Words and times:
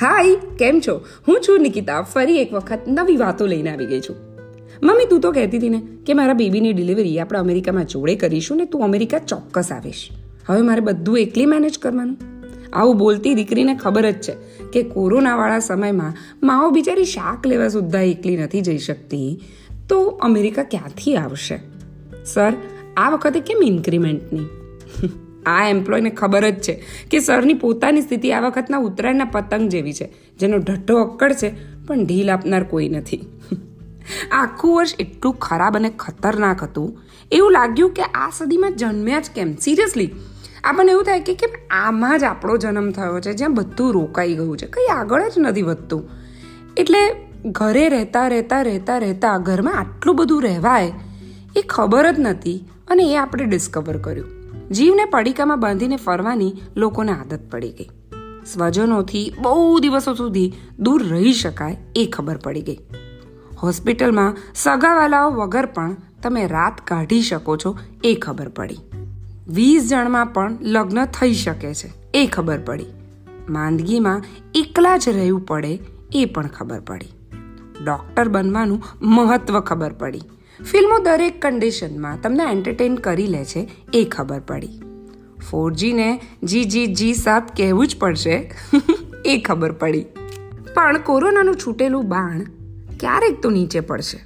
હાય, 0.00 0.34
કેમ 0.58 0.80
છો? 0.88 1.00
હું 1.28 1.40
છું 1.48 1.60
નિકિતા, 1.60 2.02
ફરી 2.02 2.36
એક 2.36 2.52
વખત 2.52 2.78
નવી 2.88 3.16
વાતો 3.16 3.46
લઈને 3.46 3.70
આવી 3.70 3.86
ગઈ 3.86 4.00
છું. 4.00 4.16
મમ્મી, 4.82 5.06
તું 5.06 5.20
તો 5.20 5.32
કહેતી 5.32 5.58
હતી 5.58 5.68
ને 5.68 5.82
કે 6.06 6.14
મારા 6.14 6.32
બેબીની 6.32 6.72
ડિલિવરી 6.72 7.18
આપણે 7.18 7.38
અમેરિકામાં 7.38 7.84
જોડે 7.84 8.14
કરીશું 8.14 8.56
ને 8.56 8.64
તું 8.64 8.84
અમેરિકા 8.84 9.18
ચોક્કસ 9.18 9.72
આવીશ. 9.72 10.08
હવે 10.46 10.62
મારે 10.62 10.80
બધું 10.80 11.18
એકલી 11.18 11.46
મેનેજ 11.46 11.78
કરવાનું. 11.78 12.16
આવું 12.72 12.96
બોલતી 12.96 13.34
દીકરીને 13.34 13.74
ખબર 13.74 14.10
જ 14.10 14.14
છે 14.14 14.32
કે 14.72 14.82
કોરોનાવાળા 14.82 15.58
સમયમાં 15.58 16.36
માઓ 16.42 16.70
બિચારી 16.70 17.04
શાક 17.04 17.46
લેવા 17.46 17.68
સુદ્ધા 17.68 18.00
એકલી 18.00 18.36
નથી 18.36 18.60
જઈ 18.60 18.78
શકતી. 18.78 19.40
તો 19.88 20.04
અમેરિકા 20.04 20.62
ક્યાંથી 20.62 21.16
આવશે? 21.16 21.60
સર, 22.24 22.52
આ 22.96 23.10
વખતે 23.10 23.40
કેમ 23.40 23.62
ઇન્ક્રીમેન્ટની 23.66 24.40
આ 25.46 25.68
એમ્પ્લોયને 25.68 26.10
ખબર 26.10 26.50
જ 26.50 26.60
છે 26.60 26.82
કે 27.10 27.20
સરની 27.20 27.54
પોતાની 27.54 28.00
સ્થિતિ 28.00 28.32
આ 28.32 28.40
વખતના 28.40 28.78
ઉત્તરાયણના 28.78 29.24
પતંગ 29.24 29.68
જેવી 29.68 29.92
છે, 29.92 30.12
જેનો 30.38 30.58
ઢઢો 30.58 31.02
અક્કડ 31.02 31.32
છે, 31.32 31.54
પણ 31.86 32.04
ઢીલ 32.04 32.30
આપનાર 32.30 32.64
કોઈ 32.64 32.88
નથી. 32.88 33.20
આખું 34.32 34.76
વર્ષ 34.76 34.94
એટલું 34.98 35.34
ખરાબ 35.34 35.76
અને 35.76 35.90
ખતરનાક 35.98 36.62
હતું. 36.62 37.02
એવું 37.32 37.52
લાગ્યું 37.52 37.94
કે 37.94 38.02
આ 38.02 38.30
સદીમાં 38.30 38.76
જન્મ્યા 38.76 39.20
જ 39.20 39.30
કેમ? 39.34 39.56
સિરિયસલી 39.56 40.10
આપણને 40.64 40.92
એવું 40.92 41.04
થાય 41.04 41.20
કે 41.20 41.34
કેમ 41.34 41.50
આમાં 41.70 42.18
જ 42.18 42.24
આપણો 42.24 42.56
જન્મ 42.56 42.90
થયો 42.90 43.20
છે, 43.20 43.32
જ્યાં 43.32 43.54
બધું 43.54 43.92
રોકાઈ 43.92 44.34
ગયું 44.34 44.56
છે, 44.56 44.66
કંઈ 44.66 44.86
આગળ 44.86 45.28
જ 45.28 45.32
નથી 45.38 45.62
વધતું. 45.62 46.10
એટલે 46.76 46.98
ઘરે 47.46 47.88
રહેતા 47.88 48.28
રહેતા 48.28 48.62
રહેતા 48.62 48.98
રહેતા 48.98 49.38
ઘરમાં 49.38 49.74
આટલું 49.74 50.16
બધું 50.16 50.42
રહેવાય, 50.42 50.92
એ 51.56 51.62
ખબર 51.62 52.12
જ 52.12 52.18
નથી, 52.18 52.64
અને 52.88 53.02
એ 53.02 53.16
આપણે 53.16 53.44
ડિસ્કવર 53.44 53.96
કર્યું. 53.96 54.39
જીવને 54.70 55.04
પડીકામાં 55.04 55.60
બાંધીને 55.60 55.96
ફરવાની 55.96 56.56
લોકોને 56.76 57.12
આદત 57.12 57.40
પડી 57.50 57.70
ગઈ. 57.70 57.90
સ્વજનોથી 58.46 59.34
બહુ 59.42 59.78
દિવસો 59.78 60.14
સુધી 60.14 60.52
દૂર 60.78 61.02
રહી 61.02 61.32
શકાય 61.32 61.76
એ 61.96 62.06
ખબર 62.06 62.36
પડી 62.36 62.62
ગઈ. 62.62 62.78
હોસ્પિટલમાં 63.62 64.36
સગાવાલાઓ 64.54 65.30
વગર 65.30 65.66
પણ 65.66 65.96
તમે 66.22 66.46
રાત 66.46 66.80
કાઢી 66.84 67.22
શકો 67.22 67.56
છો 67.56 67.78
એ 68.04 68.14
ખબર 68.14 68.48
પડી. 68.48 68.78
વીસ 69.48 69.90
જણમાં 69.90 70.26
પણ 70.26 70.58
લગ્ન 70.62 71.04
થઈ 71.04 71.34
શકે 71.34 71.74
છે 71.74 71.92
એ 72.14 72.26
ખબર 72.26 72.58
પડી. 72.58 72.86
માંદગીમાં 73.48 74.22
એકલા 74.54 74.96
જ 74.96 75.08
રહેવું 75.08 75.46
પડે 75.46 75.78
એ 76.14 76.24
પણ 76.24 76.46
ખબર 76.46 76.80
પડી. 76.80 77.06
ડૉક્ટર 77.84 78.28
બનવાનું 78.28 78.82
મહત્વ 79.02 79.60
ખબર 79.60 79.92
પડી. 79.92 80.20
ફિલ્મો 80.64 80.98
દરેક 80.98 81.42
કન્ડિશનમાં 81.42 82.18
તમને 82.22 82.52
એન્ટરટેન 82.52 82.96
કરી 82.96 83.26
લે 83.26 83.44
છે, 83.44 83.68
એ 83.94 84.04
ખબર 84.04 84.40
પડી. 84.40 84.68
ફોરજીને 85.50 86.20
જી 86.42 86.64
જી 86.64 86.86
જી 86.86 87.14
સાપ 87.14 87.56
કહેવું 87.56 87.86
જ 87.86 87.96
પડશે, 87.96 88.52
એ 89.24 89.40
ખબર 89.40 89.72
પડી. 89.72 90.06
પણ 90.74 90.98
કોરોનાનું 90.98 91.56
છૂટેલું 91.56 92.08
બાણ 92.08 92.42
ક્યારેક 93.00 93.40
તો 93.42 93.50
નીચે 93.50 93.80
પડશે. 93.80 94.16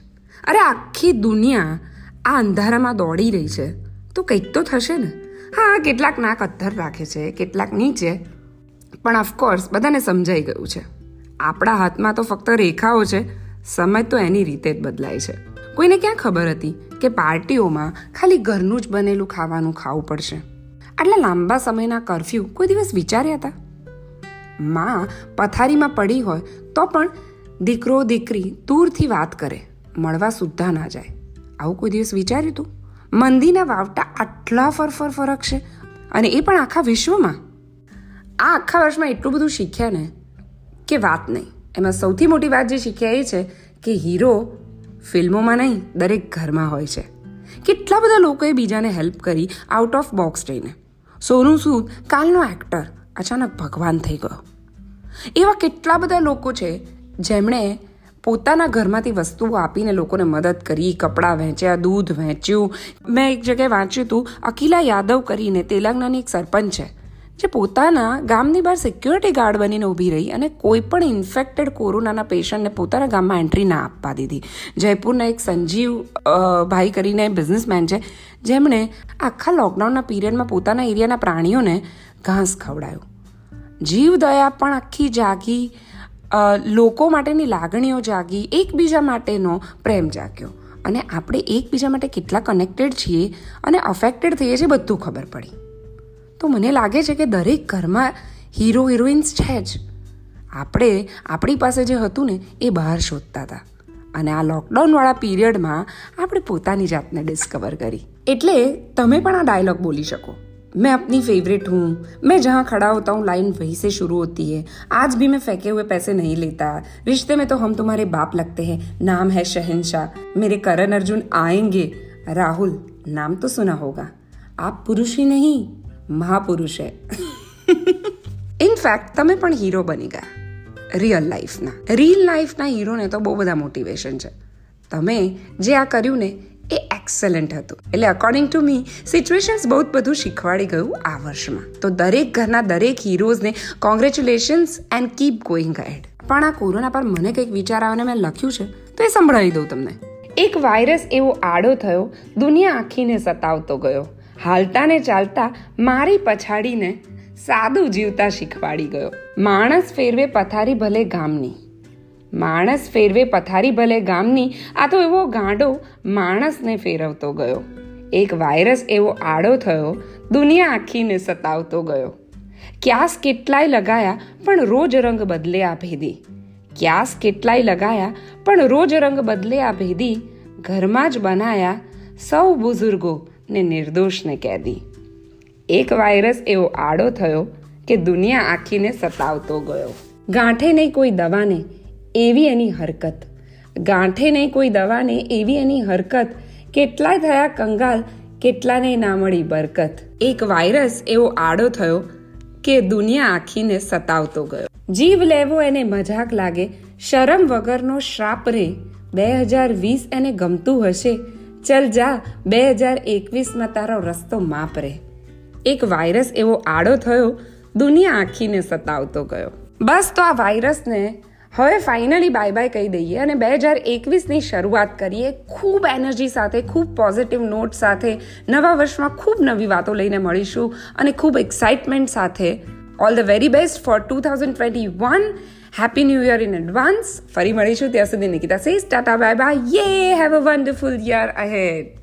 અરે 0.48 0.58
આખી 0.58 1.12
દુનિયા 1.12 1.80
આ 2.24 2.38
અંધારામાં 2.38 2.96
દોડી 2.96 3.30
રહી 3.30 3.48
છે. 3.48 3.72
તો 4.14 4.22
કંઈક 4.22 4.52
તો 4.52 4.62
થશે 4.62 4.96
ને. 4.96 5.12
હા, 5.56 5.78
કેટલાક 5.78 6.18
નાક 6.18 6.42
અત્તર 6.42 6.74
રાખે 6.74 7.06
છે, 7.06 7.30
કેટલાક 7.30 7.72
નીચે. 7.72 8.18
પણ 9.02 9.16
ઓફકોર્સ 9.16 9.72
બધાને 9.72 10.00
સમજાઈ 10.00 10.42
ગયું 10.42 10.68
છે. 10.68 10.84
આપણા 11.40 11.74
હાથમાં 11.74 12.14
તો 12.14 12.22
ફક્ત 12.22 12.50
રેખાઓ 12.50 13.04
છે. 13.04 13.24
સમય 13.64 14.02
તો 14.02 14.18
એની 14.18 14.44
રીતે 14.44 14.72
જ 14.72 14.82
બદલાય 14.82 15.18
છે. 15.18 15.53
કોઈને 15.74 15.96
ક્યાં 15.96 16.16
ખબર 16.16 16.50
હતી 16.50 16.74
કે 17.00 17.08
પાર્ટીઓમાં 17.08 17.92
ખાલી 18.14 18.38
ઘરનું 18.38 18.80
જ 18.80 18.88
બનેલું 18.88 19.28
ખાવાનું 19.28 19.72
ખાવું 19.72 20.06
પડશે? 20.06 20.36
આટલા 20.98 21.16
લાંબા 21.16 21.58
સમયના 21.58 22.00
કરફ્યુ 22.00 22.44
કોઈ 22.44 22.66
દિવસ 22.66 22.90
વિચાર્યા 22.94 23.34
હતા? 23.34 23.52
માં 24.60 25.08
પથારીમાં 25.36 25.88
પડી 25.88 26.20
હોય 26.20 26.40
તો 26.76 26.86
પણ 26.86 27.10
દીકરો 27.60 28.02
દીકરી 28.02 28.56
દૂરથી 28.68 29.06
વાત 29.06 29.38
કરે, 29.38 29.66
મળવા 29.98 30.30
સુદ્ધા 30.30 30.72
ના 30.72 30.88
જાય. 30.88 31.14
આવું 31.60 31.76
કોઈ 31.76 31.90
દિવસ 31.90 32.14
વિચાર્યું 32.14 32.54
તું? 32.54 32.66
મંદીના 33.12 33.62
વાવટા 33.62 34.02
આટલા 34.02 34.70
ફરફર 34.70 35.08
ફરક 35.08 35.38
છે 35.40 35.56
અને 36.12 36.28
એ 36.28 36.40
પણ 36.40 36.60
આખા 36.60 36.80
વિશ્વમાં? 36.80 37.34
આ 38.38 38.54
આખા 38.54 38.80
વર્ષમાં 38.80 39.10
એટલું 39.10 39.32
બધું 39.32 39.48
શીખ્યા 39.48 39.90
ને 39.90 40.10
કે 40.88 40.96
વાત 40.96 41.30
નહીં. 41.30 41.46
એમાં 41.78 41.92
સૌથી 41.92 42.26
મોટી 42.26 42.48
વાત 42.48 42.66
જે 42.66 42.78
શીખ્યા 42.78 43.10
એ 43.10 43.24
છે 43.24 43.42
કે 43.82 43.94
હીરો 43.94 44.56
ફિલ્મોમાં 45.12 45.56
નહીં, 45.56 45.82
દરેક 45.96 46.34
ઘરમાં 46.34 46.70
હોય 46.70 46.86
છે. 46.86 47.02
કેટલા 47.66 48.00
બધા 48.00 48.18
લોકોએ 48.18 48.52
બીજાને 48.52 48.88
હેલ્પ 48.88 49.20
કરી 49.20 49.48
આઉટ 49.68 49.94
ઓફ 49.94 50.12
બોક્સ 50.12 50.44
રહીને 50.48 50.74
સોનું 51.22 51.58
સૂદ, 51.58 51.90
કાલનો 52.06 52.44
એક્ટર 52.44 52.86
અચાનક 53.16 53.56
ભગવાન 53.56 53.98
થઈ 53.98 54.16
ગયો. 54.16 54.44
એવા 55.36 55.52
કેટલા 55.52 55.98
બધા 55.98 56.18
લોકો 56.18 56.52
છે, 56.52 56.86
જેમણે 57.18 57.78
પોતાના 58.24 58.66
ઘરમાંથી 58.66 59.10
વસ્તુઓ 59.10 59.56
આપીને 59.56 59.92
લોકોને 59.92 60.24
મદદ 60.24 60.56
કરી, 60.66 60.92
કપડાં 60.92 61.36
વહેંચ્યા, 61.36 61.76
દૂધ 61.76 62.12
વહેંચ્યું. 62.12 62.74
મેં 63.08 63.32
એક 63.32 63.42
જગ્યાએ 63.42 63.68
વાંચ્યું 63.68 64.06
હતું, 64.06 64.28
અકિલા 64.42 64.80
યાદવ 64.80 65.20
કરીને 65.20 65.62
તેલંગાણાની 65.62 66.18
એક 66.18 66.28
સરપંચ 66.28 66.72
છે. 66.72 67.03
જે 67.40 67.48
પોતાના 67.48 68.10
ગામની 68.20 68.60
બહાર 68.60 68.76
સિક્યોરિટી 68.76 69.30
ગાર્ડ 69.30 69.56
બનીને 69.56 69.86
ઊભી 69.86 70.10
રહી 70.10 70.28
અને 70.30 70.48
કોઈ 70.48 70.80
પણ 70.80 71.04
ઇન્ફેક્ટેડ 71.04 71.68
કોરોનાના 71.68 72.22
પેશન્ટને 72.22 72.68
પોતાના 72.68 73.06
ગામમાં 73.06 73.40
એન્ટ્રી 73.40 73.64
ના 73.64 73.80
આપવા 73.84 74.12
દીધી. 74.12 74.42
જયપુરના 74.76 75.24
એક 75.24 75.40
સંજીવ 75.40 75.96
ભાઈ 76.70 76.90
કરીને 76.90 77.28
બિઝનેસમેન 77.28 77.86
છે, 77.86 77.98
જેમણે 78.42 78.80
આખા 79.20 79.52
લોકડાઉનના 79.52 80.00
પીરિયડમાં 80.02 80.46
પોતાના 80.46 80.84
એરિયાના 80.84 81.16
પ્રાણીઓને 81.16 81.74
ઘાસ 82.24 82.56
ખવડાયું. 82.56 83.02
જીવ 83.82 84.16
દયા 84.16 84.48
પણ 84.48 84.74
આખી 84.74 85.08
જાગી 85.08 85.62
લોકો 86.66 87.08
માટેની 87.08 87.46
લાગણીઓ 87.46 88.00
જાગી, 88.00 88.44
એકબીજા 88.52 89.00
માટેનો 89.00 89.58
પ્રેમ 89.84 90.08
જાગ્યો. 90.08 90.52
અને 90.84 91.00
આપણે 91.00 91.38
એકબીજા 91.48 91.88
માટે 91.88 92.08
કેટલા 92.08 92.40
કનેક્ટેડ 92.40 92.94
છીએ 92.94 93.28
અને 93.64 93.78
અફેક્ટેડ 93.78 94.34
થઈએ 94.34 94.56
છીએ 94.56 94.66
બધું 94.66 95.00
ખબર 95.00 95.28
પડી. 95.32 95.63
તો 96.43 96.47
મને 96.47 96.71
લાગે 96.71 97.03
છે 97.03 97.15
કે 97.15 97.25
દરેક 97.25 97.65
ઘરમાં 97.67 98.19
હીરો 98.59 98.83
હિરોઈન્સ 98.87 99.33
છે 99.33 99.57
જ 99.61 99.79
આપણે 100.53 100.91
આપણી 101.25 101.55
પાસે 101.55 101.81
જે 101.83 101.95
હતું 101.95 102.25
ને 102.25 102.37
એ 102.61 102.69
બહાર 102.69 102.99
શોધતા 102.99 103.43
હતા 103.43 103.63
અને 104.15 104.31
આ 104.31 104.43
લોકડાઉનવાળા 104.43 105.13
પીરિયડમાં 105.13 105.89
આપણે 106.21 106.45
પોતાની 106.47 106.87
જાતને 106.87 107.23
ડિસ્કવર 107.23 107.75
કરી 107.75 108.05
એટલે 108.27 108.59
તમે 108.95 109.19
પણ 109.19 109.35
આ 109.35 109.43
ડાયલોગ 109.43 109.81
બોલી 109.81 110.03
શકો 110.03 110.35
मैं 110.75 110.91
अपनी 110.91 111.21
फेवरेट 111.21 111.67
हूँ 111.67 112.05
मैं 112.23 112.39
जहाँ 112.41 112.63
खड़ा 112.63 112.87
होता 112.87 113.11
हूँ 113.11 113.25
लाइन 113.25 113.51
वहीं 113.51 113.75
से 113.75 113.89
शुरू 113.91 114.17
होती 114.17 114.51
है 114.51 114.63
आज 114.93 115.15
भी 115.15 115.27
मैं 115.27 115.39
फेंके 115.39 115.69
हुए 115.69 115.83
पैसे 115.83 116.13
नहीं 116.13 116.35
लेता 116.35 116.67
रिश्ते 117.07 117.35
में 117.35 117.47
तो 117.47 117.57
हम 117.57 117.73
तुम्हारे 117.73 118.05
बाप 118.07 118.35
लगते 118.35 118.65
हैं 118.65 118.77
नाम 119.01 119.29
है 119.29 119.43
शहनशाह 119.45 120.19
मेरे 120.37 120.57
करण 120.59 120.91
अर्जुन 120.91 121.23
आएंगे 121.33 121.91
राहुल 122.29 122.77
नाम 123.07 123.35
तो 123.35 123.47
सुना 123.47 123.73
होगा 123.73 124.07
आप 124.59 124.83
पुरुष 124.87 125.15
ही 125.17 125.25
नहीं 125.25 125.57
મહાપુરુષ. 126.10 126.80
હે 126.80 126.92
ઇનફેક્ટ 128.60 129.16
તમે 129.16 129.34
પણ 129.34 129.52
હીરો 129.52 129.82
બની 129.82 130.06
ગયા. 130.06 130.22
રિયલ 130.94 131.28
લાઈફના 131.28 131.70
રિયલ 131.90 132.24
લાઈફના 132.24 132.66
હીરોને 132.66 133.08
તો 133.08 133.18
બહુ 133.18 133.34
બધા 133.34 133.54
મોટિવેશન 133.54 134.18
છે. 134.18 134.30
તમે 134.90 135.36
જે 135.60 135.74
આ 135.74 135.84
કર્યું 135.84 136.18
ને, 136.18 136.26
એ 136.72 136.76
એક્સેલન્ટ 136.76 137.54
હતું. 137.54 137.78
એટલે 137.94 138.06
અકોર્ડિંગ 138.06 138.48
ટુ 138.48 138.60
મી 138.60 138.84
સિચ્યુએશન્સ 139.06 139.66
બહુ 139.66 139.84
બધું 139.92 140.14
શીખવાડી 140.14 140.66
ગયું 140.66 140.96
આ 141.04 141.18
વર્ષમાં. 141.18 141.80
તો 141.80 141.88
દરેક 141.88 142.34
ઘરના 142.34 142.62
દરેક 142.62 142.98
હીરોઝને 143.06 143.54
congratulations 143.78 144.78
and 144.92 145.10
keep 145.18 145.42
going 145.42 145.76
ahead 145.76 146.28
પણ 146.28 146.44
આ 146.44 146.50
કોરોના 146.50 146.88
પર 146.88 147.02
મને 147.02 147.32
કંઈક 147.32 147.52
વિચાર 147.52 147.82
આવે 147.82 148.02
મેં 148.02 148.16
લખ્યું 148.16 148.52
છે, 148.52 148.64
તો 148.96 149.04
એ 149.04 149.08
સંભળાવી 149.08 149.50
દઉં 149.50 149.68
તમને. 149.68 149.98
એક 150.36 150.56
વાયરસ 150.56 151.00
એવો 151.12 151.30
આડો 151.42 151.74
થયો, 151.74 152.12
દુનિયા 152.36 152.72
આખીને 152.72 153.18
સતાવતો 153.18 153.76
ગયો. 153.76 154.06
હાલતા 154.42 154.86
ને 154.86 154.98
ચાલતા 154.98 155.54
મારી 155.78 156.18
પછાડીને 156.18 156.98
સાદું 157.36 157.90
જીવતા 157.90 158.28
શીખવાડી 158.28 158.86
ગયો. 158.86 159.10
માણસ 159.38 159.92
ફેરવે 159.96 160.26
પથારી 160.26 160.74
ભલે 160.74 161.04
ગામની. 161.04 161.54
માણસ 162.32 162.90
ફેરવે 162.92 163.24
પથારી 163.24 163.70
ભલે 163.70 164.00
ગામની, 164.00 164.54
આ 164.76 164.86
તો 164.86 165.00
એવો 165.00 165.26
ગાંડો 165.26 165.80
માણસને 166.06 166.76
ફેરવતો 166.76 167.32
ગયો. 167.32 167.62
એક 168.12 168.34
વાયરસ 168.34 168.84
એવો 168.88 169.08
આડો 169.08 169.56
થયો, 169.56 169.96
દુનિયા 170.30 170.66
આખીને 170.66 171.18
સતાવતો 171.18 171.82
ગયો. 171.82 172.12
ક્યાસ 172.82 173.18
કેટલાય 173.22 173.66
લગાયા, 173.66 174.20
પણ 174.44 174.60
રોજ 174.60 174.96
રંગ 174.96 175.22
બદલે 175.22 175.64
આ 175.64 175.74
ભેદી. 175.74 176.16
ક્યાસ 176.78 177.16
કેટલાય 177.22 177.62
લગાયા, 177.62 178.14
પણ 178.44 178.60
રોજ 178.60 178.94
રંગ 178.94 179.20
બદલે 179.20 179.60
આ 179.60 179.72
ભેદી. 179.72 180.16
ઘરમાં 180.60 181.10
જ 181.10 181.18
બનાયા 181.18 181.80
સૌ 182.30 182.54
બુઝુર્ગો 182.54 183.28
ને 183.50 183.62
નિર્દોષને 183.62 184.36
કેદી. 184.36 184.80
એક 185.68 185.92
વાયરસ 185.92 186.42
એવો 186.46 186.64
આડો 186.64 187.10
થયો 187.10 187.46
કે 187.88 187.96
દુનિયા 187.96 188.40
આખીને 188.40 188.92
સતાવતો 188.92 189.60
ગયો. 189.60 189.88
ગાંઠે 190.28 190.72
નહીં 190.72 190.92
કોઈ 190.92 191.10
દવાને 191.10 191.64
એવી 192.14 192.46
એની 192.46 192.70
હરકત. 192.70 193.14
ગાંઠે 193.78 194.30
નહીં 194.30 194.50
કોઈ 194.50 194.68
દવાને 194.68 195.28
એવી 195.30 195.54
એની 195.54 195.82
હરકત. 195.82 196.28
કેટલાય 196.74 197.18
થયા 197.18 197.48
કંગાલ, 197.48 198.04
કેટલાને 198.42 198.96
ના 198.96 199.16
મળી 199.16 199.42
બરકત. 199.42 199.90
એક 200.20 200.42
વાયરસ 200.42 201.02
એવો 201.06 201.26
આડો 201.26 201.68
થયો 201.68 202.02
કે 202.64 202.80
દુનિયા 202.80 203.24
આખીને 203.24 203.78
સતાવતો 203.78 204.44
ગયો. 204.44 204.92
જીવ 204.92 205.22
લેવો 205.22 205.62
એને 205.62 205.84
મજાક 205.84 206.32
લાગે. 206.32 206.68
શરમ 207.00 207.46
વગરનો 207.46 207.98
શ્રાપ 207.98 208.48
રે. 208.48 208.74
બે 209.14 209.32
હજાર 209.32 209.72
વીસ 209.72 210.08
એને 210.12 210.32
ગમતું 210.32 210.88
હશે. 210.88 211.18
ચલ 211.64 211.90
જા, 211.90 212.20
બે 212.46 212.62
હજાર 212.70 212.96
એકવીસમાં 213.06 213.74
તારો 213.74 213.98
રસ્તો 213.98 214.38
માપ 214.46 214.78
રે 214.78 214.94
એક 215.66 215.84
વાયરસ 215.84 216.32
એવો 216.36 216.56
આડો 216.66 216.96
થયો, 216.96 217.28
દુનિયા 217.76 218.18
આખીને 218.20 218.60
સતાવતો 218.60 219.24
ગયો. 219.24 219.54
બસ 219.80 220.10
તો 220.16 220.22
આ 220.22 220.32
વાયરસને 220.32 221.00
હવે 221.54 221.78
ફાઇનલી 221.78 222.28
બાય 222.28 222.50
બાય 222.50 222.68
કહી 222.68 222.88
દઈએ 222.88 223.18
અને 223.18 223.34
બે 223.34 223.50
હજાર 223.54 223.76
એકવીસની 223.86 224.40
શરૂઆત 224.40 224.94
કરીએ, 224.98 225.32
ખૂબ 225.32 225.86
એનર્જી 225.90 226.28
સાથે, 226.28 226.62
ખૂબ 226.62 226.94
પોઝિટિવ 226.96 227.42
નોટ 227.42 227.72
સાથે, 227.72 228.12
નવા 228.48 228.74
વર્ષમાં 228.74 229.16
ખૂબ 229.16 229.36
નવી 229.40 229.66
વાતો 229.66 229.94
લઈને 229.94 230.18
મળીશું 230.18 230.74
અને 230.98 231.12
ખૂબ 231.12 231.38
એક્સાઇટમેન્ટ 231.38 232.08
સાથે 232.08 232.50
all 232.99 233.15
the 233.15 233.27
very 233.27 233.51
best 233.51 233.81
for 233.83 233.99
two 234.01 234.19
thousand 234.21 234.55
twenty 234.55 234.87
one 234.97 235.25
happy 235.77 236.05
new 236.05 236.23
year 236.23 236.41
in 236.41 236.55
advance 236.55 237.13
ફરી 237.35 237.53
મળીશું 237.53 237.91
ત્યાં 237.91 238.11
સુધી 238.11 238.29
Nikita 238.29 238.59
cess 238.59 238.85
tata 238.85 239.17
bye 239.17 239.35
bye 239.35 239.63
yeah 239.73 240.11
have 240.15 240.33
a 240.33 240.41
wonderful 240.41 240.99
year 241.05 241.27
ahead 241.37 241.95